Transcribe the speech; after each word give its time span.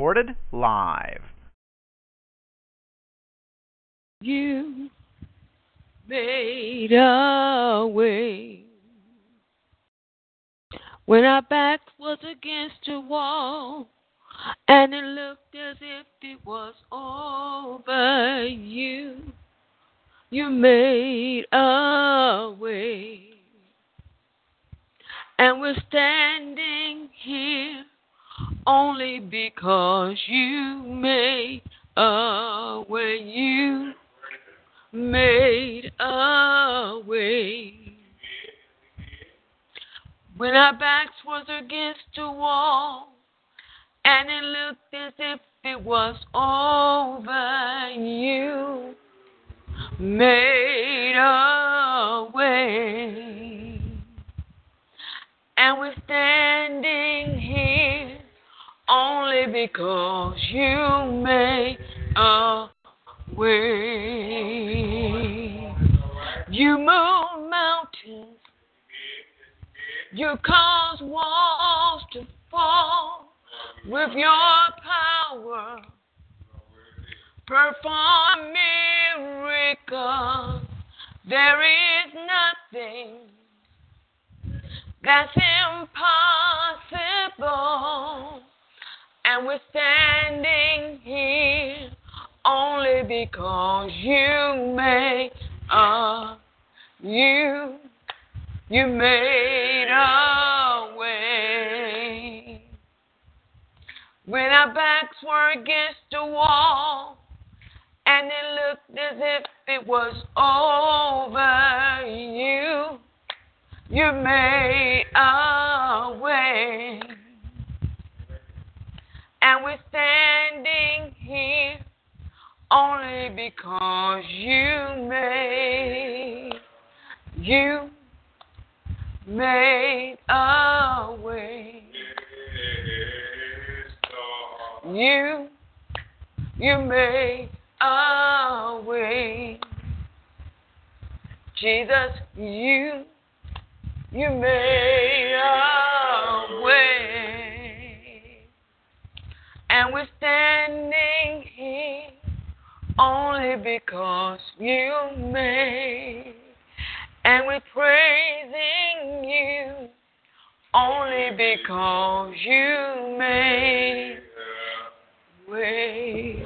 Recorded 0.00 0.34
live. 0.50 1.20
You 4.22 4.88
made 6.08 6.92
a 6.92 7.86
way 7.86 8.64
when 11.04 11.24
our 11.24 11.42
back 11.42 11.80
was 11.98 12.16
against 12.20 12.88
a 12.88 12.98
wall 12.98 13.88
and 14.68 14.94
it 14.94 15.04
looked 15.04 15.54
as 15.54 15.76
if 15.82 16.06
it 16.22 16.38
was 16.46 16.72
over 16.90 18.46
you. 18.46 19.18
You 20.30 20.48
made 20.48 21.44
a 21.52 22.56
way. 22.58 23.20
And 25.38 25.60
we're 25.60 25.76
standing 25.88 27.10
here 27.22 27.84
only 28.66 29.20
because 29.20 30.16
you 30.26 30.82
made 30.86 31.62
a 31.96 32.82
way. 32.88 33.18
You 33.22 33.92
made 34.92 35.90
a 36.00 37.00
way. 37.06 37.74
When 40.36 40.54
our 40.54 40.72
backs 40.78 41.12
was 41.26 41.44
against 41.48 42.18
a 42.18 42.32
wall 42.32 43.12
and 44.04 44.30
it 44.30 44.42
looked 44.42 44.94
as 44.94 45.12
if 45.18 45.40
it 45.64 45.82
was 45.82 46.16
over. 46.34 47.90
You 47.90 48.94
made 49.98 51.16
a 51.16 52.30
way, 52.34 53.80
and 55.56 55.78
we're 55.78 55.94
standing 56.04 57.38
here 57.38 58.09
only 58.90 59.46
because 59.46 60.36
you 60.50 61.22
made 61.22 61.78
a 62.16 62.68
way. 63.36 63.70
You 66.50 66.76
move 66.78 67.48
mountains, 67.48 68.40
you 70.12 70.34
cause 70.44 71.00
walls 71.02 72.02
to 72.14 72.26
fall 72.50 73.32
with 73.86 74.10
your 74.14 74.72
power. 74.82 75.80
Perform 77.46 78.52
miracles. 79.16 80.62
There 81.28 81.62
is 81.62 82.14
nothing 82.72 83.30
that's 85.02 85.36
impossible. 87.38 88.49
And 89.32 89.46
we're 89.46 89.60
standing 89.70 90.98
here 91.04 91.88
only 92.44 93.02
because 93.06 93.92
you 94.00 94.74
made 94.76 95.30
a 95.70 96.36
you. 97.00 97.76
You 98.70 98.86
made 98.88 99.86
a 99.88 100.96
way. 100.98 102.64
When 104.26 104.50
our 104.50 104.74
backs 104.74 105.16
were 105.24 105.52
against 105.52 106.00
the 106.10 106.24
wall 106.26 107.18
and 108.06 108.26
it 108.26 108.32
looked 108.68 108.98
as 108.98 109.16
if 109.16 109.44
it 109.68 109.86
was 109.86 110.24
over 110.36 112.04
you 112.08 112.98
you 113.90 114.12
made 114.12 115.04
a 115.14 116.18
way 116.20 117.00
and 119.50 119.64
we're 119.64 119.78
standing 119.88 121.14
here 121.18 121.78
only 122.70 123.30
because 123.34 124.22
you 124.28 125.08
made 125.08 126.52
you 127.36 127.90
made 129.26 130.18
a 130.28 131.16
way 131.22 131.90
you, 134.86 135.48
you 136.58 136.78
made 136.78 137.50
a 137.82 138.80
way. 138.84 139.60
Jesus, 141.60 142.12
you, 142.34 143.04
you 144.10 144.30
made 144.30 145.34
a 145.36 145.69
And 149.90 149.94
we're 149.96 150.06
standing 150.18 151.42
here 151.52 152.02
only 152.96 153.56
because 153.56 154.38
you 154.56 154.92
made. 155.18 156.32
And 157.24 157.44
we're 157.44 157.60
praising 157.72 159.24
you 159.24 159.88
only 160.74 161.30
because 161.36 162.32
you 162.44 163.16
made 163.18 164.20
way. 165.48 166.44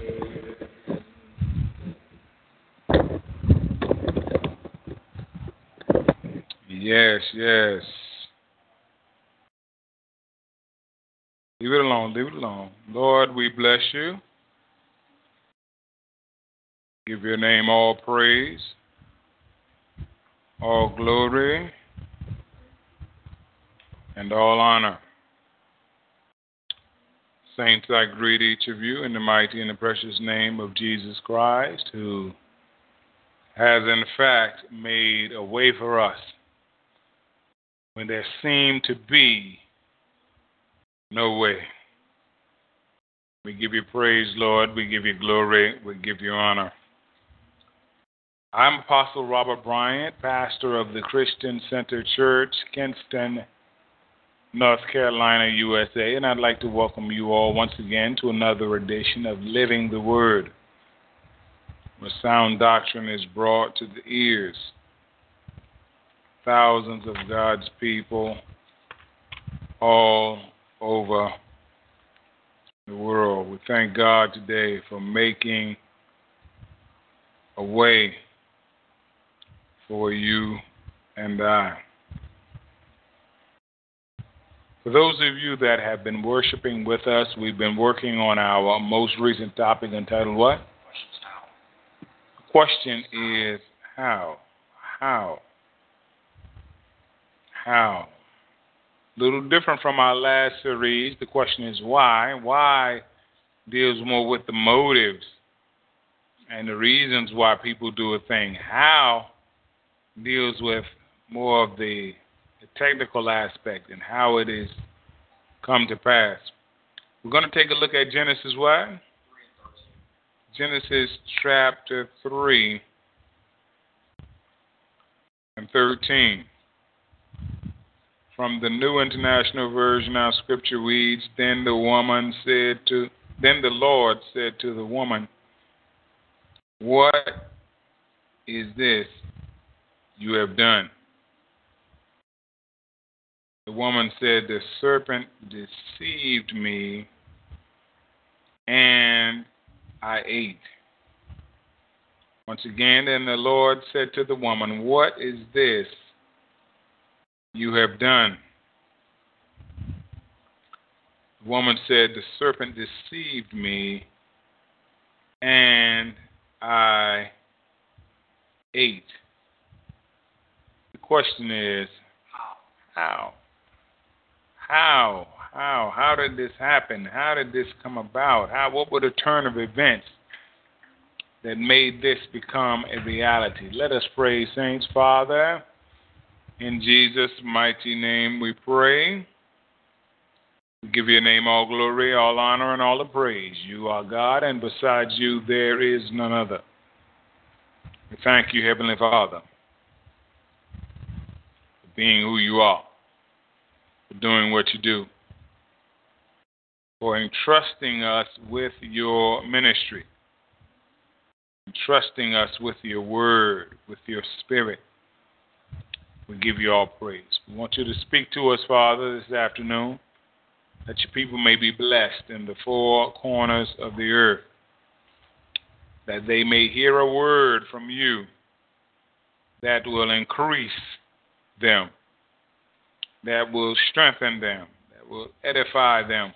Yes, 6.71 7.21
yes. 7.35 7.83
Leave 11.65 11.73
it 11.73 11.81
alone, 11.81 12.13
leave 12.13 12.27
it 12.27 12.35
alone. 12.35 12.69
Lord, 12.91 13.35
we 13.35 13.49
bless 13.49 13.81
you. 13.95 14.17
Give 17.07 17.23
your 17.23 17.39
name 17.39 17.71
all 17.71 17.95
praise, 17.95 18.61
all 20.61 20.95
glory, 20.95 21.71
and 24.15 24.31
all 24.31 24.61
honor. 24.61 24.99
Saints, 27.57 27.87
I 27.89 28.15
greet 28.15 28.43
each 28.43 28.69
of 28.69 28.83
you 28.83 29.03
in 29.05 29.15
the 29.15 29.21
mighty 29.21 29.63
and 29.63 29.71
the 29.71 29.75
precious 29.75 30.19
name 30.21 30.61
of 30.61 30.75
Jesus 30.75 31.19
Christ, 31.25 31.89
who 31.95 32.33
has 33.57 33.85
in 33.85 34.05
fact 34.19 34.71
made 34.71 35.33
a 35.33 35.43
way 35.43 35.73
for 35.79 35.99
us 35.99 36.19
when 37.95 38.07
there 38.07 38.27
seemed 38.43 38.85
to 38.85 38.97
be 39.09 39.61
no 41.15 41.39
way. 41.39 41.59
We 43.45 43.53
give 43.53 43.73
you 43.73 43.83
praise, 43.93 44.27
Lord. 44.37 44.75
We 44.75 44.87
give 44.87 45.05
you 45.05 45.17
glory. 45.17 45.77
We 45.87 45.95
give 45.95 46.21
you 46.21 46.33
honor. 46.33 46.73
I'm 48.53 48.81
Apostle 48.81 49.27
Robert 49.27 49.63
Bryant, 49.63 50.17
pastor 50.21 50.79
of 50.79 50.93
the 50.93 51.03
Christian 51.03 51.61
Center 51.71 52.05
Church, 52.17 52.55
Kinston, 52.75 53.45
North 54.53 54.81
Carolina, 54.93 55.53
USA, 55.55 56.17
and 56.17 56.27
I'd 56.27 56.39
like 56.39 56.59
to 56.61 56.69
welcome 56.69 57.11
you 57.13 57.33
all 57.33 57.55
once 57.55 57.73
again 57.79 58.17
to 58.21 58.31
another 58.31 58.77
edition 58.77 59.27
of 59.27 59.39
Living 59.41 59.91
the 59.91 60.01
Word, 60.01 60.51
where 62.01 62.11
sound 62.23 62.59
doctrine 62.59 63.09
is 63.09 63.25
brought 63.35 63.77
to 63.77 63.87
the 63.87 64.09
ears. 64.09 64.57
Thousands 66.45 67.07
of 67.07 67.15
God's 67.29 67.69
people 67.79 68.37
all 69.81 70.39
over 70.85 71.31
the 72.87 72.95
world. 72.95 73.49
We 73.49 73.59
thank 73.67 73.97
God 73.97 74.35
today 74.35 74.83
for 74.89 75.01
making 75.01 75.77
a 77.57 77.65
way 77.65 78.15
for 79.89 80.13
you 80.13 80.59
and 81.17 81.43
I. 81.43 81.79
For 84.83 84.91
those 84.91 85.15
of 85.15 85.39
you 85.39 85.57
that 85.57 85.81
have 85.81 86.05
been 86.05 86.23
worshiping 86.23 86.85
with 86.85 87.07
us, 87.07 87.27
we've 87.41 87.57
been 87.57 87.77
working 87.77 88.19
on 88.19 88.39
our 88.39 88.79
most 88.79 89.15
recent 89.19 89.57
topic 89.57 89.93
entitled 89.93 90.37
What? 90.37 90.61
The 92.01 92.53
question 92.53 93.03
is 93.13 93.61
how? 93.97 94.37
How? 95.01 95.41
How? 97.65 98.09
A 99.17 99.23
little 99.23 99.49
different 99.49 99.81
from 99.81 100.01
our 100.01 100.15
last 100.15 100.55
series. 100.63 101.17
The 101.21 101.27
question 101.27 101.65
is 101.65 101.81
why? 101.83 102.35
Why 102.35 103.01
deals 103.69 103.99
more 104.05 104.29
with 104.29 104.45
the 104.47 104.53
motives 104.53 105.25
and 106.51 106.69
the 106.69 106.77
reasons 106.77 107.31
why 107.33 107.57
people 107.63 107.91
do 107.91 108.15
a 108.15 108.19
thing. 108.21 108.55
How 108.55 109.27
deals 110.23 110.57
with 110.61 110.85
more 111.31 111.65
of 111.65 111.77
the, 111.77 112.13
the 112.61 112.67
technical 112.77 113.31
aspect 113.31 113.91
and 113.91 114.03
how 114.03 114.39
it 114.39 114.49
is 114.49 114.69
come 115.65 115.87
to 115.89 115.97
pass. 115.97 116.39
We're 117.23 117.31
going 117.31 117.51
to 117.51 117.51
take 117.51 117.71
a 117.71 117.75
look 117.75 117.95
at 117.95 118.11
Genesis 118.11 118.55
what? 118.57 118.89
Genesis 120.57 121.11
chapter 121.43 122.09
3 122.23 122.81
and 125.57 125.69
13. 125.73 126.45
From 128.37 128.59
the 128.61 128.69
New 128.69 128.99
International 128.99 129.71
Version, 129.73 130.17
our 130.17 130.33
scripture 130.43 130.81
reads, 130.81 131.23
Then 131.39 131.65
the 131.65 131.75
woman 131.75 132.35
said 132.45 132.81
to 132.89 133.09
then 133.41 133.63
the 133.63 133.69
Lord 133.69 134.19
said 134.33 134.59
to 134.61 134.75
the 134.75 134.85
woman, 134.85 135.29
What 136.81 137.15
is 138.47 138.67
this 138.77 139.07
you 140.19 140.35
have 140.35 140.57
done? 140.57 140.91
The 143.67 143.73
woman 143.73 144.11
said, 144.21 144.45
The 144.49 144.59
serpent 144.81 145.27
deceived 145.49 146.55
me, 146.55 147.09
and 148.67 149.45
I 150.03 150.21
ate. 150.27 150.59
Once 152.47 152.61
again, 152.65 153.07
then 153.07 153.25
the 153.25 153.37
Lord 153.37 153.79
said 153.93 154.13
to 154.15 154.25
the 154.25 154.35
woman, 154.35 154.83
What 154.83 155.15
is 155.21 155.37
this 155.55 155.87
you 157.55 157.73
have 157.75 157.99
done? 157.99 158.37
The 161.43 161.49
woman 161.49 161.77
said, 161.89 162.11
The 162.15 162.23
serpent 162.39 162.75
deceived 162.75 163.53
me, 163.55 164.05
and 165.41 166.15
I 166.61 167.31
ate. 168.75 169.05
The 170.93 170.99
question 170.99 171.51
is, 171.51 171.89
how? 172.95 173.35
How? 174.57 175.29
How? 175.53 175.93
How 175.95 176.17
did 176.17 176.37
this 176.37 176.53
happen? 176.59 177.05
How 177.05 177.35
did 177.35 177.53
this 177.53 177.67
come 177.83 177.99
about? 177.99 178.51
How? 178.51 178.71
What 178.73 178.91
were 178.91 179.01
the 179.01 179.11
turn 179.11 179.47
of 179.47 179.59
events 179.59 180.07
that 181.45 181.57
made 181.57 182.03
this 182.03 182.19
become 182.33 182.85
a 182.91 183.05
reality? 183.05 183.71
Let 183.73 183.93
us 183.93 184.03
pray, 184.17 184.47
saints. 184.57 184.87
Father, 184.93 185.63
in 186.61 186.81
Jesus' 186.81 187.31
mighty 187.43 187.95
name 187.95 188.41
we 188.41 188.53
pray. 188.53 189.27
We 190.83 190.89
give 190.91 191.09
your 191.09 191.21
name 191.21 191.47
all 191.47 191.67
glory, 191.67 192.15
all 192.15 192.39
honor, 192.39 192.73
and 192.73 192.83
all 192.83 192.99
the 192.99 193.05
praise. 193.05 193.55
You 193.67 193.89
are 193.89 194.05
God, 194.05 194.43
and 194.43 194.61
besides 194.61 195.13
you 195.17 195.41
there 195.47 195.81
is 195.81 196.03
none 196.13 196.33
other. 196.33 196.61
We 198.11 198.19
thank 198.23 198.53
you, 198.53 198.67
Heavenly 198.67 198.97
Father, 198.99 199.41
for 201.83 201.89
being 201.97 202.23
who 202.23 202.39
you 202.39 202.57
are, 202.57 202.83
for 204.09 204.15
doing 204.21 204.53
what 204.53 204.67
you 204.75 204.81
do 204.81 205.07
for 207.05 207.19
entrusting 207.19 208.03
us 208.03 208.27
with 208.49 208.73
your 208.81 209.47
ministry, 209.47 210.05
entrusting 211.67 212.35
us 212.35 212.49
with 212.63 212.77
your 212.81 213.03
word, 213.03 213.77
with 213.87 213.99
your 214.07 214.23
spirit. 214.41 214.79
We 216.29 216.39
give 216.39 216.59
you 216.59 216.73
all 216.73 216.87
praise. 216.87 217.23
We 217.49 217.55
want 217.55 217.77
you 217.77 217.85
to 217.85 217.95
speak 218.01 218.31
to 218.33 218.49
us, 218.51 218.61
Father, 218.67 219.21
this 219.21 219.33
afternoon, 219.33 219.99
that 220.87 220.99
your 221.01 221.13
people 221.13 221.39
may 221.39 221.57
be 221.57 221.71
blessed 221.71 222.31
in 222.31 222.47
the 222.47 222.55
four 222.65 223.13
corners 223.13 223.69
of 223.79 223.97
the 223.97 224.11
earth, 224.11 224.41
that 226.07 226.27
they 226.27 226.45
may 226.45 226.69
hear 226.69 226.99
a 226.99 227.15
word 227.15 227.63
from 227.71 227.91
you 227.91 228.25
that 229.63 229.87
will 229.87 230.11
increase 230.11 230.71
them, 231.61 231.91
that 233.25 233.51
will 233.53 233.75
strengthen 233.91 234.41
them, 234.41 234.67
that 234.93 235.09
will 235.09 235.29
edify 235.43 236.07
them 236.07 236.33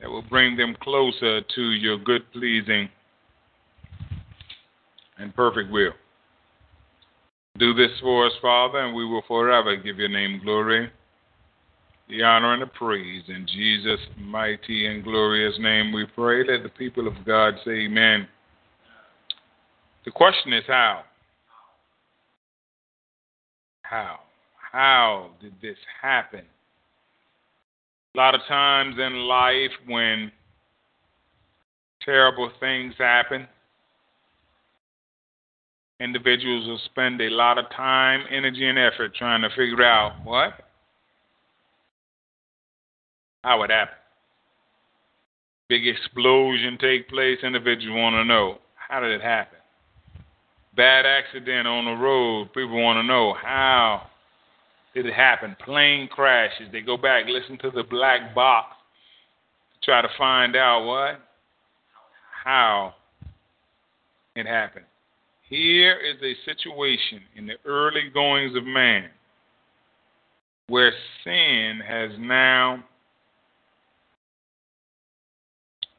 that 0.00 0.10
will 0.10 0.22
bring 0.22 0.56
them 0.56 0.76
closer 0.80 1.40
to 1.40 1.62
your 1.72 1.98
good, 1.98 2.22
pleasing, 2.32 2.88
and 5.18 5.34
perfect 5.34 5.70
will. 5.70 5.92
Do 7.58 7.74
this 7.74 7.90
for 8.00 8.26
us, 8.26 8.32
Father, 8.40 8.78
and 8.78 8.94
we 8.94 9.04
will 9.04 9.22
forever 9.26 9.74
give 9.74 9.98
your 9.98 10.08
name 10.08 10.40
glory, 10.44 10.90
the 12.08 12.22
honor, 12.22 12.52
and 12.52 12.62
the 12.62 12.66
praise. 12.66 13.24
In 13.26 13.46
Jesus' 13.46 14.00
mighty 14.16 14.86
and 14.86 15.02
glorious 15.02 15.54
name 15.58 15.92
we 15.92 16.06
pray. 16.06 16.44
Let 16.46 16.62
the 16.62 16.68
people 16.68 17.08
of 17.08 17.14
God 17.26 17.54
say 17.64 17.86
amen. 17.86 18.28
The 20.04 20.12
question 20.12 20.52
is 20.52 20.62
how? 20.68 21.02
How? 23.82 24.20
How 24.70 25.30
did 25.40 25.54
this 25.60 25.78
happen? 26.00 26.44
A 28.14 28.18
lot 28.18 28.36
of 28.36 28.40
times 28.46 28.96
in 28.98 29.26
life, 29.26 29.72
when 29.86 30.30
terrible 32.04 32.50
things 32.60 32.94
happen, 32.98 33.48
individuals 36.00 36.66
will 36.66 36.80
spend 36.86 37.20
a 37.20 37.30
lot 37.30 37.58
of 37.58 37.70
time, 37.70 38.24
energy, 38.30 38.66
and 38.68 38.78
effort 38.78 39.14
trying 39.14 39.42
to 39.42 39.48
figure 39.50 39.82
out 39.82 40.12
what? 40.24 40.52
How 43.42 43.62
it 43.62 43.70
happened. 43.70 43.96
Big 45.68 45.86
explosion 45.86 46.78
take 46.80 47.08
place, 47.08 47.38
individuals 47.42 47.96
want 47.96 48.14
to 48.14 48.24
know 48.24 48.58
how 48.74 49.00
did 49.00 49.10
it 49.10 49.20
happen? 49.20 49.58
Bad 50.76 51.04
accident 51.04 51.66
on 51.66 51.84
the 51.84 51.92
road, 51.92 52.52
people 52.54 52.82
want 52.82 52.96
to 52.96 53.02
know 53.02 53.34
how 53.34 54.06
did 54.94 55.04
it 55.04 55.14
happen? 55.14 55.56
Plane 55.64 56.08
crashes. 56.08 56.68
They 56.72 56.80
go 56.80 56.96
back, 56.96 57.26
listen 57.28 57.58
to 57.58 57.70
the 57.70 57.82
black 57.82 58.34
box 58.34 58.74
try 59.82 60.02
to 60.02 60.08
find 60.16 60.56
out 60.56 60.84
what? 60.84 61.20
How 62.44 62.94
it 64.36 64.46
happened. 64.46 64.84
Here 65.48 65.98
is 65.98 66.16
a 66.22 66.34
situation 66.44 67.22
in 67.34 67.46
the 67.46 67.54
early 67.64 68.10
goings 68.12 68.54
of 68.54 68.64
man 68.64 69.08
where 70.66 70.92
sin 71.24 71.80
has 71.86 72.10
now 72.18 72.84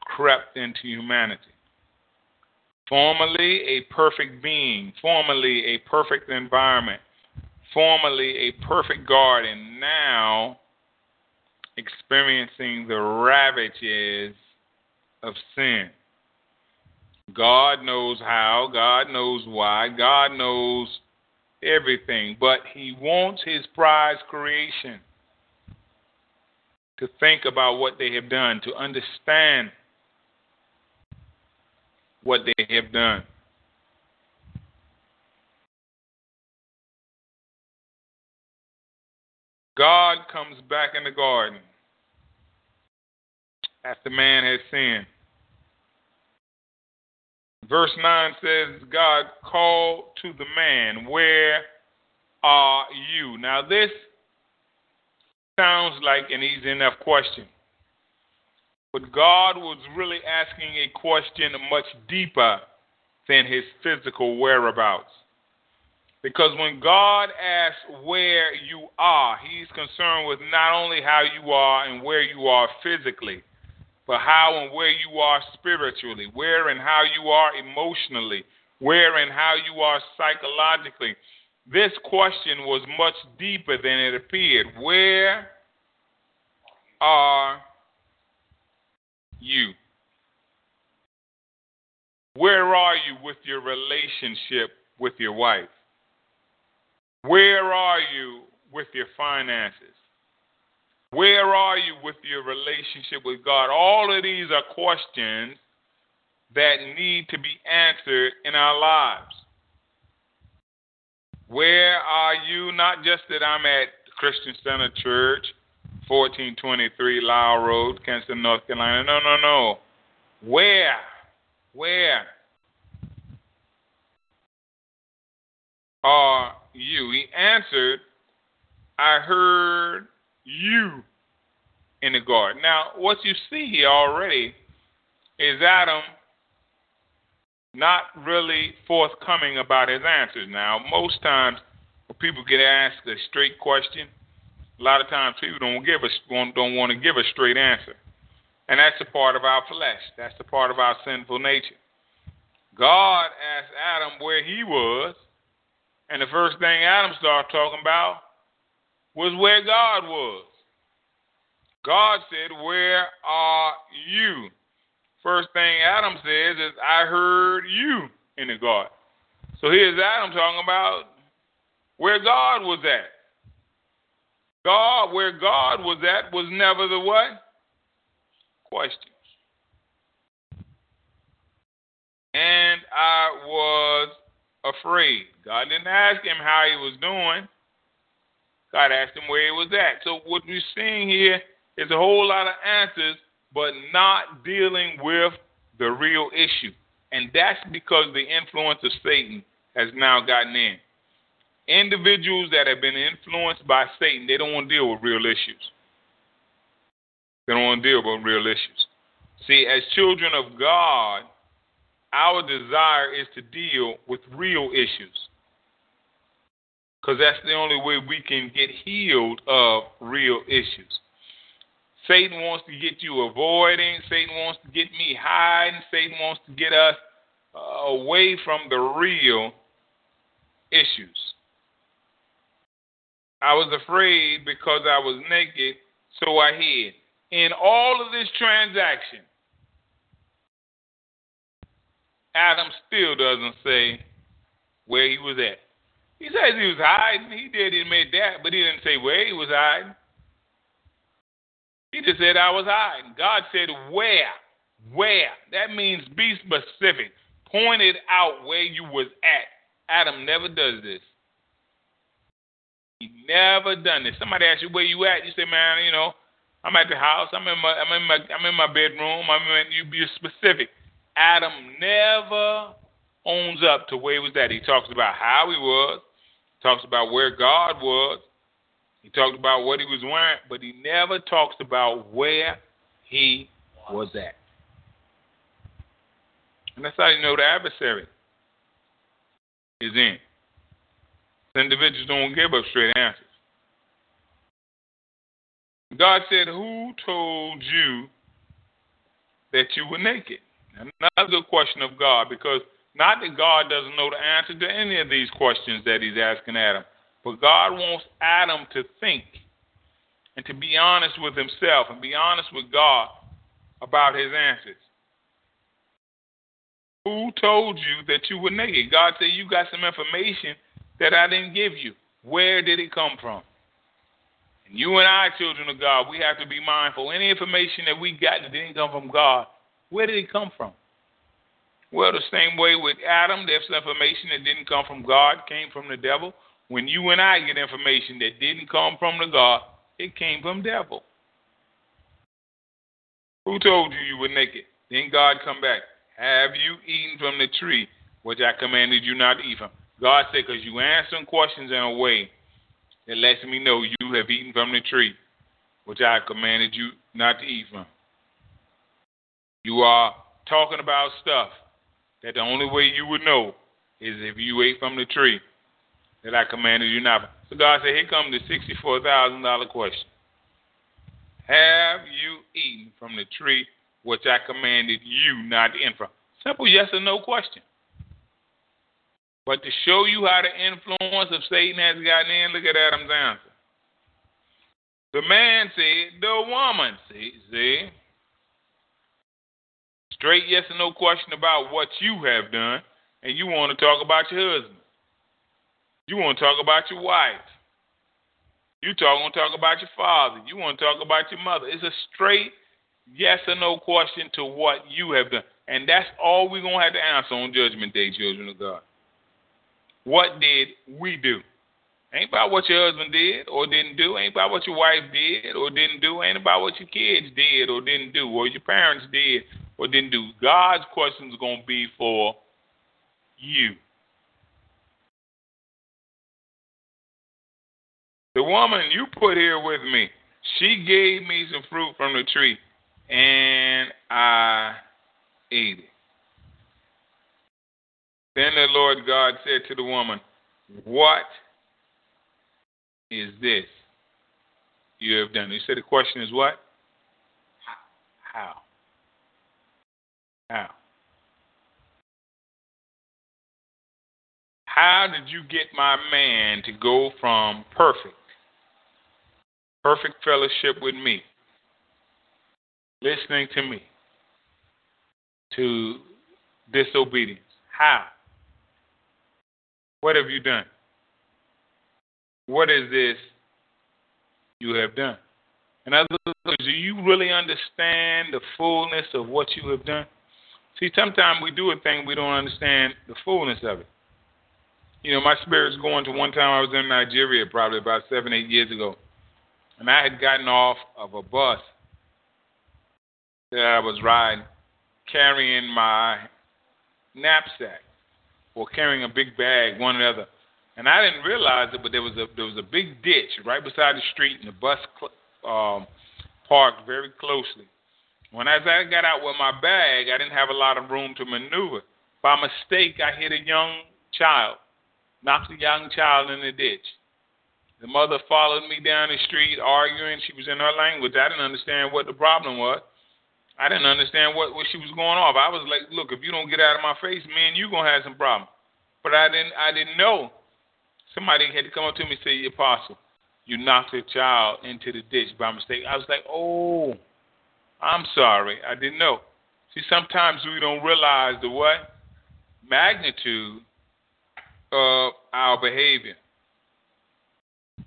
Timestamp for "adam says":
165.82-166.56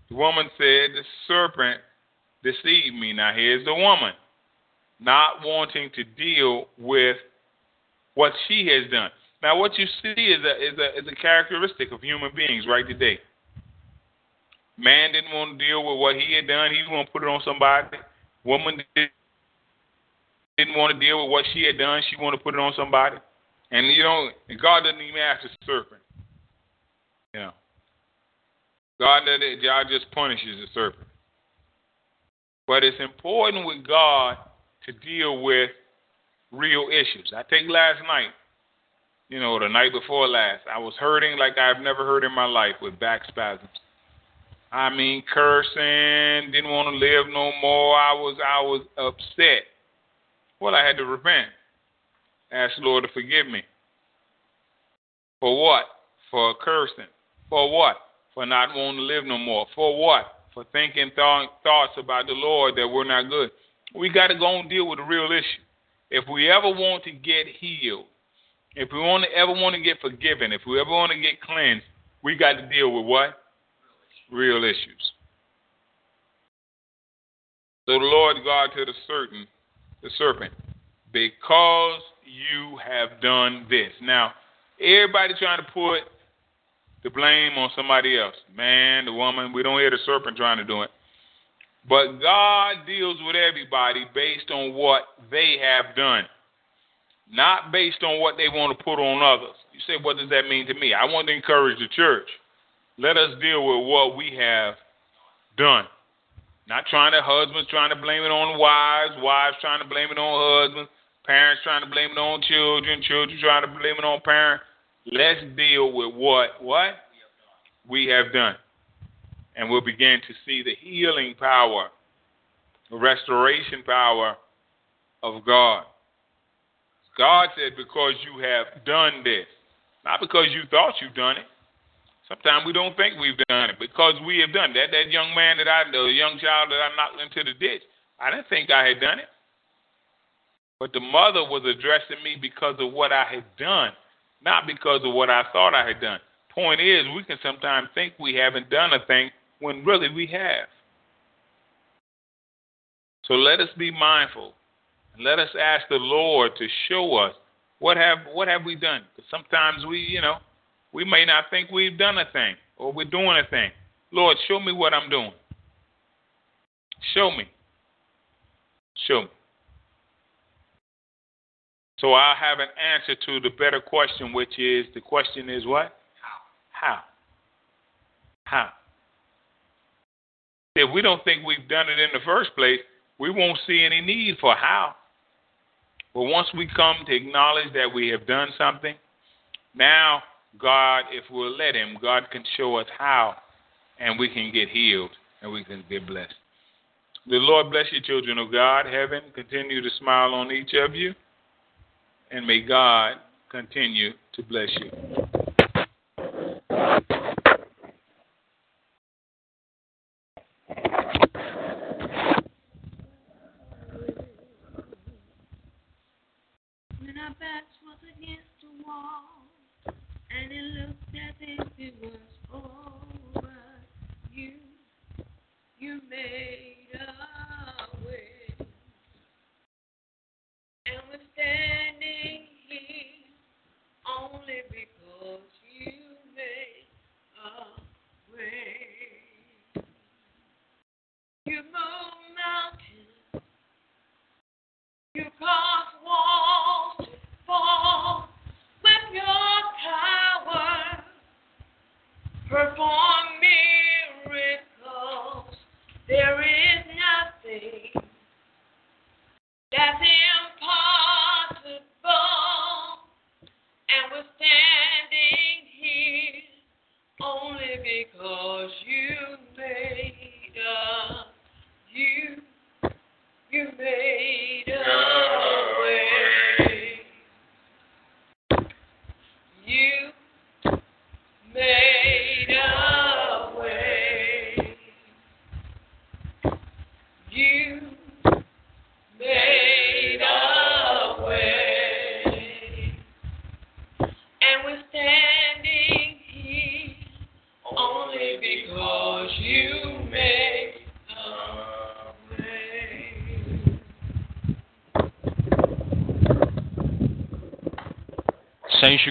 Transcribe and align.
The 0.10 0.15
woman 0.15 0.49
said, 0.58 0.91
The 0.93 1.03
serpent 1.27 1.79
deceived 2.43 2.95
me. 2.95 3.13
Now 3.13 3.34
here's 3.34 3.65
the 3.65 3.73
woman 3.73 4.13
not 4.99 5.43
wanting 5.43 5.89
to 5.95 6.03
deal 6.03 6.67
with 6.77 7.17
what 8.15 8.32
she 8.47 8.67
has 8.67 8.89
done. 8.91 9.10
Now, 9.41 9.60
what 9.60 9.77
you 9.77 9.86
see 10.01 10.21
is 10.21 10.39
a 10.45 10.56
is 10.56 10.79
a 10.79 10.99
is 10.99 11.08
a 11.12 11.15
characteristic 11.15 11.91
of 11.91 12.01
human 12.01 12.32
beings 12.34 12.65
right 12.67 12.88
today. 12.88 13.19
Man 14.77 15.12
didn't 15.12 15.34
want 15.34 15.60
to 15.60 15.65
deal 15.65 15.86
with 15.86 15.99
what 15.99 16.15
he 16.15 16.34
had 16.34 16.47
done; 16.47 16.71
he 16.71 16.82
going 16.89 17.06
to 17.06 17.12
put 17.12 17.23
it 17.23 17.29
on 17.29 17.41
somebody. 17.43 17.97
Woman 18.45 18.82
didn't 18.95 19.12
want 20.59 20.93
to 20.93 20.99
deal 20.99 21.23
with 21.23 21.31
what 21.31 21.45
she 21.53 21.63
had 21.63 21.77
done; 21.77 22.01
she 22.09 22.21
wanted 22.21 22.37
to 22.37 22.43
put 22.43 22.53
it 22.53 22.59
on 22.59 22.73
somebody. 22.75 23.17
And 23.71 23.87
you 23.87 24.03
know, 24.03 24.29
God 24.61 24.81
doesn't 24.81 25.01
even 25.01 25.19
ask 25.19 25.43
the 25.43 25.49
serpent. 25.65 26.01
You 27.33 27.39
know, 27.41 27.51
God. 28.99 29.23
God 29.61 29.85
just 29.89 30.11
punishes 30.11 30.59
the 30.61 30.67
serpent. 30.73 31.07
But 32.67 32.83
it's 32.83 32.99
important 32.99 33.65
with 33.65 33.85
God 33.85 34.37
to 34.85 34.91
deal 34.91 35.41
with 35.41 35.69
real 36.51 36.87
issues. 36.89 37.33
I 37.35 37.43
take 37.43 37.67
last 37.67 38.01
night, 38.07 38.29
you 39.29 39.39
know, 39.39 39.59
the 39.59 39.67
night 39.67 39.91
before 39.91 40.27
last, 40.27 40.61
I 40.73 40.77
was 40.77 40.93
hurting 40.99 41.37
like 41.37 41.57
I've 41.57 41.81
never 41.81 42.05
hurt 42.05 42.23
in 42.23 42.31
my 42.31 42.45
life 42.45 42.75
with 42.81 42.99
back 42.99 43.21
spasms. 43.27 43.69
I 44.71 44.89
mean, 44.89 45.23
cursing, 45.31 46.51
didn't 46.51 46.71
want 46.71 46.87
to 46.87 46.97
live 46.97 47.27
no 47.27 47.51
more. 47.61 47.95
I 47.95 48.13
was, 48.13 48.37
I 48.45 48.61
was 48.61 48.81
upset. 48.97 49.72
Well, 50.63 50.76
I 50.76 50.86
had 50.86 50.95
to 50.97 51.06
repent. 51.06 51.49
Ask 52.52 52.78
the 52.78 52.84
Lord 52.84 53.04
to 53.04 53.10
forgive 53.13 53.47
me. 53.47 53.63
For 55.41 55.62
what? 55.62 55.84
For 56.32 56.56
cursing. 56.63 57.12
For 57.49 57.69
what? 57.69 57.97
For 58.34 58.45
not 58.45 58.69
wanting 58.69 59.02
to 59.02 59.04
live 59.04 59.26
no 59.26 59.38
more. 59.38 59.65
For 59.76 59.99
what? 59.99 60.26
For 60.54 60.63
thinking 60.71 61.12
th- 61.15 61.49
thoughts 61.63 61.93
about 61.97 62.28
the 62.28 62.34
Lord 62.34 62.76
that 62.78 62.88
were 62.88 63.04
not 63.04 63.30
good 63.30 63.52
we 63.93 64.10
got 64.10 64.28
to 64.28 64.36
go 64.36 64.60
and 64.60 64.69
deal 64.69 64.88
with 64.88 64.99
the 64.99 65.04
real 65.04 65.32
issue. 65.32 65.63
If 66.10 66.26
we 66.32 66.49
ever 66.49 66.69
want 66.69 67.04
to 67.06 67.12
get 67.12 67.47
healed, 67.60 68.06
if 68.76 68.89
we 68.91 68.99
want 68.99 69.23
to 69.23 69.38
ever 69.38 69.52
want 69.52 69.76
to 69.76 69.82
get 69.82 70.02
forgiven, 70.02 70.52
if 70.52 70.62
we 70.67 70.80
ever 70.80 70.89
want 70.89 71.12
to 71.12 71.19
get 71.19 71.41
cleansed, 71.41 71.86
we 72.23 72.36
got 72.36 72.54
to 72.54 72.67
deal 72.69 72.91
with 72.91 73.06
what? 73.06 73.38
Real 74.32 74.63
issues. 74.63 75.12
So 77.86 77.93
the 77.93 78.06
Lord 78.06 78.38
God 78.43 78.69
to 78.76 78.86
the 78.86 78.93
certain, 79.06 79.45
the 80.03 80.09
serpent, 80.17 80.53
because 81.11 82.01
you 82.25 82.77
have 82.77 83.21
done 83.21 83.65
this. 83.69 83.91
Now, 84.01 84.33
everybody 84.79 85.33
trying 85.39 85.59
to 85.59 85.71
put 85.71 86.01
the 87.03 87.09
blame 87.09 87.57
on 87.57 87.69
somebody 87.75 88.17
else. 88.17 88.35
Man, 88.55 89.05
the 89.05 89.13
woman, 89.13 89.53
we 89.53 89.63
don't 89.63 89.79
hear 89.79 89.89
the 89.89 89.97
serpent 90.05 90.37
trying 90.37 90.57
to 90.57 90.63
do 90.63 90.83
it. 90.83 90.89
But 91.87 92.19
God 92.21 92.85
deals 92.85 93.17
with 93.25 93.35
everybody 93.35 94.05
based 94.13 94.51
on 94.51 94.73
what 94.73 95.03
they 95.29 95.57
have 95.61 95.95
done, 95.95 96.23
not 97.31 97.71
based 97.71 98.03
on 98.03 98.21
what 98.21 98.35
they 98.37 98.47
want 98.47 98.77
to 98.77 98.83
put 98.83 98.99
on 98.99 99.21
others. 99.21 99.55
You 99.73 99.79
say, 99.85 100.01
what 100.01 100.17
does 100.17 100.29
that 100.29 100.47
mean 100.47 100.65
to 100.67 100.73
me? 100.73 100.93
I 100.93 101.05
want 101.05 101.27
to 101.27 101.33
encourage 101.33 101.79
the 101.79 101.87
church. 101.93 102.27
Let 102.97 103.17
us 103.17 103.31
deal 103.41 103.65
with 103.65 103.87
what 103.87 104.15
we 104.15 104.35
have 104.37 104.75
done. 105.57 105.85
Not 106.67 106.86
trying 106.89 107.12
to, 107.12 107.21
husbands 107.21 107.69
trying 107.69 107.89
to 107.89 107.99
blame 107.99 108.23
it 108.23 108.32
on 108.32 108.58
wives, 108.58 109.15
wives 109.21 109.58
trying 109.60 109.82
to 109.82 109.88
blame 109.88 110.10
it 110.12 110.17
on 110.17 110.67
husbands, 110.67 110.89
parents 111.26 111.62
trying 111.63 111.84
to 111.84 111.89
blame 111.89 112.12
it 112.12 112.17
on 112.17 112.41
children, 112.41 113.02
children 113.04 113.38
trying 113.41 113.63
to 113.63 113.67
blame 113.67 113.95
it 113.99 114.06
on 114.06 114.21
parents. 114.21 114.63
Let's 115.06 115.41
deal 115.58 115.91
with 115.91 116.15
what? 116.15 116.62
What? 116.63 116.95
We 117.88 118.08
have 118.08 118.32
done 118.32 118.56
and 119.56 119.69
we'll 119.69 119.82
begin 119.82 120.19
to 120.28 120.34
see 120.45 120.63
the 120.63 120.76
healing 120.80 121.36
power, 121.39 121.89
the 122.89 122.97
restoration 122.97 123.84
power 123.86 124.36
of 125.21 125.45
God. 125.45 125.84
God 127.17 127.49
said, 127.56 127.78
because 127.78 128.13
you 128.23 128.41
have 128.43 128.84
done 128.86 129.23
this, 129.23 129.45
not 130.04 130.19
because 130.19 130.47
you 130.52 130.62
thought 130.69 130.95
you've 131.02 131.13
done 131.13 131.38
it, 131.38 131.45
Sometimes 132.34 132.65
we 132.65 132.74
don't 132.74 132.98
think 132.98 133.19
we've 133.22 133.38
done 133.48 133.69
it 133.69 133.78
because 133.80 134.15
we 134.26 134.39
have 134.39 134.52
done 134.54 134.74
that. 134.74 134.89
That 134.89 135.12
young 135.12 135.36
man 135.36 135.58
that 135.58 135.67
I, 135.67 135.84
the 135.91 136.10
young 136.10 136.39
child 136.41 136.72
that 136.72 136.82
I 136.82 136.89
knocked 136.98 137.22
into 137.22 137.43
the 137.46 137.54
ditch, 137.54 137.84
I 138.19 138.32
didn't 138.32 138.50
think 138.50 138.72
I 138.72 138.88
had 138.88 139.00
done 139.00 139.19
it. 139.19 139.30
But 140.80 140.93
the 140.93 141.00
mother 141.00 141.46
was 141.46 141.62
addressing 141.62 142.24
me 142.24 142.38
because 142.41 142.76
of 142.80 142.91
what 142.91 143.12
I 143.13 143.26
had 143.30 143.43
done, 143.60 143.91
not 144.43 144.65
because 144.65 145.02
of 145.06 145.13
what 145.13 145.30
I 145.30 145.43
thought 145.54 145.76
I 145.76 145.86
had 145.86 146.02
done. 146.02 146.19
Point 146.50 146.82
is, 146.82 147.06
we 147.15 147.24
can 147.24 147.38
sometimes 147.43 147.89
think 147.93 148.13
we 148.19 148.34
haven't 148.34 148.69
done 148.72 148.93
a 148.93 149.06
thing 149.06 149.30
when 149.60 149.86
really 149.86 150.10
we 150.10 150.26
have. 150.28 150.67
So 153.26 153.36
let 153.36 153.60
us 153.60 153.69
be 153.78 153.91
mindful 153.91 154.54
and 155.13 155.24
let 155.24 155.38
us 155.38 155.50
ask 155.60 155.86
the 155.88 155.96
Lord 156.02 156.54
to 156.58 156.67
show 156.89 157.15
us 157.15 157.34
what 157.78 157.96
have 157.98 158.17
what 158.34 158.48
have 158.48 158.65
we 158.65 158.76
done. 158.76 159.02
Because 159.15 159.30
sometimes 159.30 159.86
we, 159.86 160.00
you 160.00 160.22
know, 160.22 160.38
we 160.93 161.03
may 161.03 161.25
not 161.25 161.45
think 161.49 161.71
we've 161.71 161.97
done 161.97 162.17
a 162.17 162.25
thing 162.32 162.56
or 162.77 162.93
we're 162.93 163.06
doing 163.06 163.38
a 163.38 163.49
thing. 163.49 163.71
Lord, 164.12 164.38
show 164.47 164.60
me 164.60 164.71
what 164.71 164.93
I'm 164.93 165.10
doing. 165.10 165.34
Show 167.13 167.32
me. 167.32 167.45
Show 169.08 169.23
me. 169.23 169.27
So 171.97 172.13
I 172.13 172.36
have 172.39 172.60
an 172.60 172.67
answer 172.77 173.15
to 173.25 173.39
the 173.39 173.49
better 173.56 173.82
question, 173.82 174.34
which 174.34 174.60
is 174.60 174.86
the 174.93 175.01
question 175.01 175.49
is 175.49 175.65
what? 175.65 175.95
How? 176.71 176.99
How? 178.43 178.69
If 180.75 180.93
we 180.93 181.01
don't 181.01 181.23
think 181.23 181.45
we've 181.45 181.67
done 181.69 181.88
it 181.88 181.99
in 181.99 182.10
the 182.13 182.19
first 182.25 182.51
place, 182.56 182.79
we 183.19 183.29
won't 183.29 183.58
see 183.65 183.84
any 183.84 184.01
need 184.01 184.38
for 184.41 184.56
how. 184.56 184.95
But 186.13 186.23
once 186.23 186.47
we 186.56 186.67
come 186.75 186.97
to 187.06 187.15
acknowledge 187.15 187.73
that 187.73 187.91
we 187.93 188.10
have 188.10 188.27
done 188.27 188.49
something, 188.58 188.95
now 189.75 190.21
God, 190.59 191.05
if 191.11 191.23
we'll 191.31 191.55
let 191.57 191.75
Him, 191.75 191.97
God 192.01 192.23
can 192.31 192.43
show 192.57 192.75
us 192.75 192.87
how, 192.97 193.35
and 193.99 194.19
we 194.19 194.29
can 194.29 194.51
get 194.53 194.69
healed 194.69 195.11
and 195.41 195.51
we 195.51 195.63
can 195.63 195.83
get 195.89 196.07
blessed. 196.07 196.33
The 197.27 197.37
Lord 197.37 197.71
bless 197.71 197.85
you, 197.91 198.01
children 198.01 198.37
of 198.37 198.51
God. 198.51 198.85
Heaven 198.85 199.21
continue 199.33 199.81
to 199.81 199.89
smile 199.99 200.33
on 200.33 200.51
each 200.51 200.73
of 200.73 200.93
you, 200.95 201.13
and 202.31 202.45
may 202.45 202.61
God 202.61 203.13
continue 203.49 204.11
to 204.33 204.43
bless 204.43 204.69
you. 204.79 205.23
Saints, 220.34 220.98
you 225.78 226.02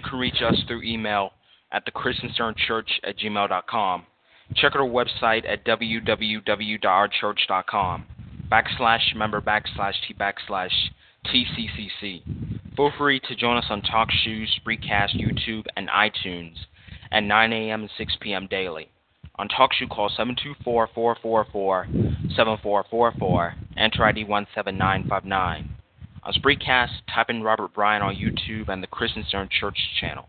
can 0.00 0.18
reach 0.18 0.42
us 0.42 0.56
through 0.66 0.82
email 0.82 1.32
at 1.70 1.86
thechristiancenterchurch 1.86 2.90
at 3.04 3.18
gmail.com. 3.18 4.06
Check 4.56 4.74
our 4.74 4.88
website 4.88 5.48
at 5.48 5.64
www.ourchurch.com 5.64 8.06
backslash 8.50 9.14
member 9.16 9.40
backslash 9.40 9.94
t 10.06 10.12
backslash 10.14 10.90
tccc. 11.26 12.22
Feel 12.76 12.92
free 12.98 13.18
to 13.20 13.34
join 13.34 13.56
us 13.56 13.64
on 13.70 13.80
TalkShoe, 13.82 14.46
Spreecast, 14.60 15.16
YouTube, 15.16 15.64
and 15.76 15.88
iTunes 15.88 16.56
at 17.10 17.22
9 17.22 17.52
a.m. 17.52 17.80
and 17.82 17.90
6 17.96 18.16
p.m. 18.20 18.46
daily. 18.50 18.90
On 19.36 19.48
TalkShoe, 19.48 19.88
call 19.88 20.10
724-444-7444, 20.64 23.54
enter 23.76 24.04
ID 24.04 24.24
17959. 24.24 25.71
On 26.24 26.32
Spreecast, 26.32 27.02
type 27.12 27.30
in 27.30 27.42
Robert 27.42 27.74
Bryant 27.74 28.04
on 28.04 28.14
YouTube 28.14 28.68
and 28.68 28.82
the 28.82 28.86
Christian 28.86 29.24
Center 29.28 29.48
Church 29.50 29.76
channel. 30.00 30.28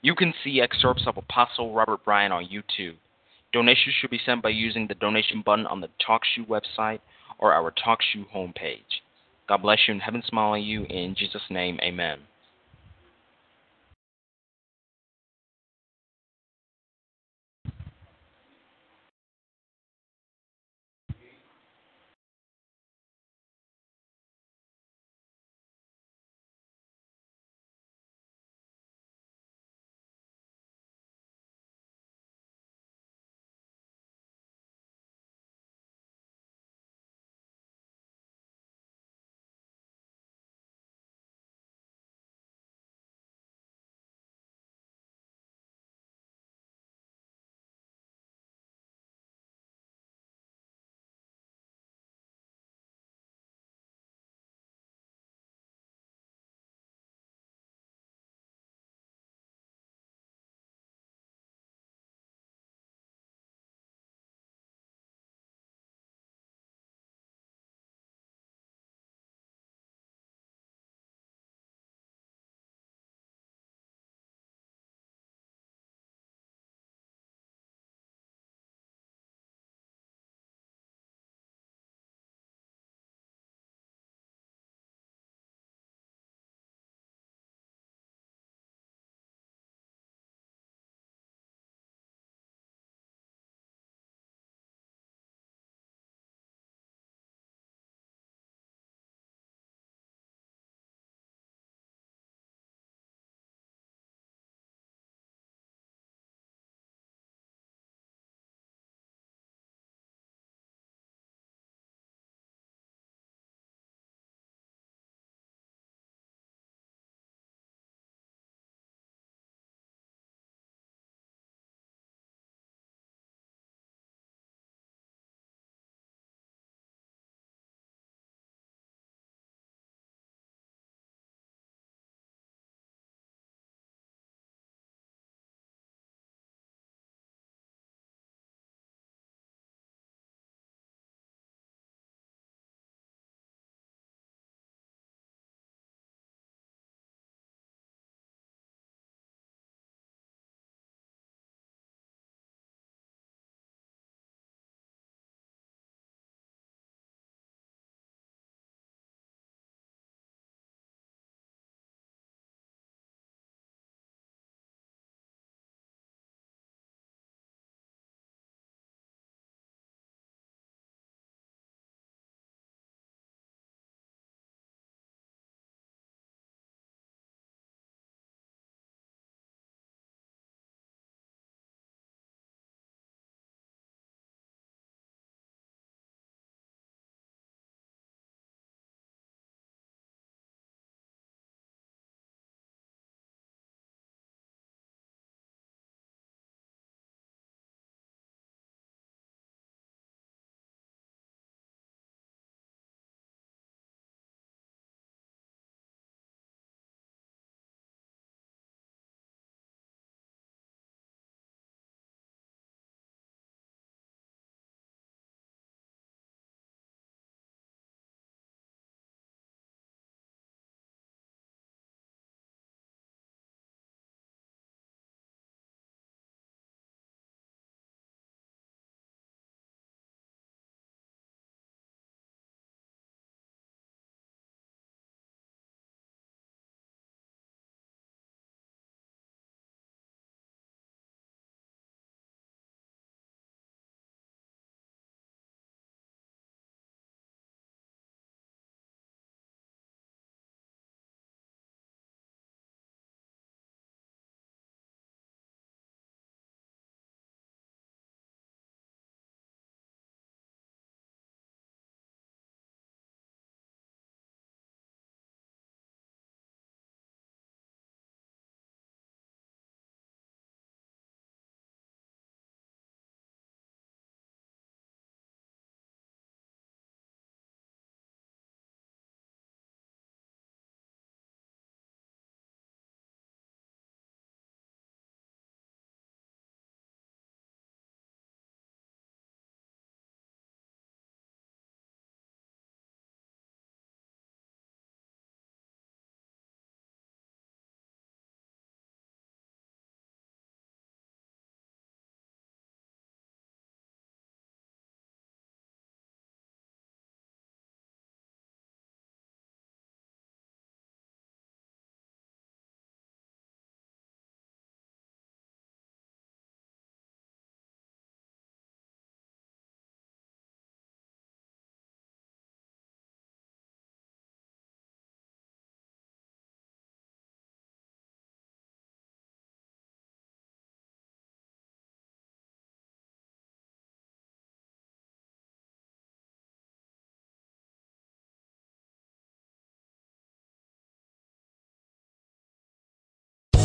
You 0.00 0.14
can 0.14 0.32
see 0.42 0.60
excerpts 0.60 1.04
of 1.06 1.18
Apostle 1.18 1.74
Robert 1.74 2.02
Bryant 2.04 2.32
on 2.32 2.46
YouTube. 2.46 2.94
Donations 3.52 3.94
should 4.00 4.10
be 4.10 4.20
sent 4.24 4.42
by 4.42 4.48
using 4.48 4.86
the 4.86 4.94
donation 4.94 5.42
button 5.44 5.66
on 5.66 5.80
the 5.80 5.90
TalkShoe 6.06 6.48
website 6.48 7.00
or 7.38 7.52
our 7.52 7.70
TalkShoe 7.70 8.26
homepage. 8.34 9.02
God 9.46 9.58
bless 9.58 9.80
you 9.86 9.92
and 9.92 10.02
heaven 10.02 10.22
smile 10.26 10.52
on 10.52 10.62
you. 10.62 10.84
In 10.84 11.14
Jesus' 11.14 11.42
name, 11.50 11.78
amen. 11.82 12.20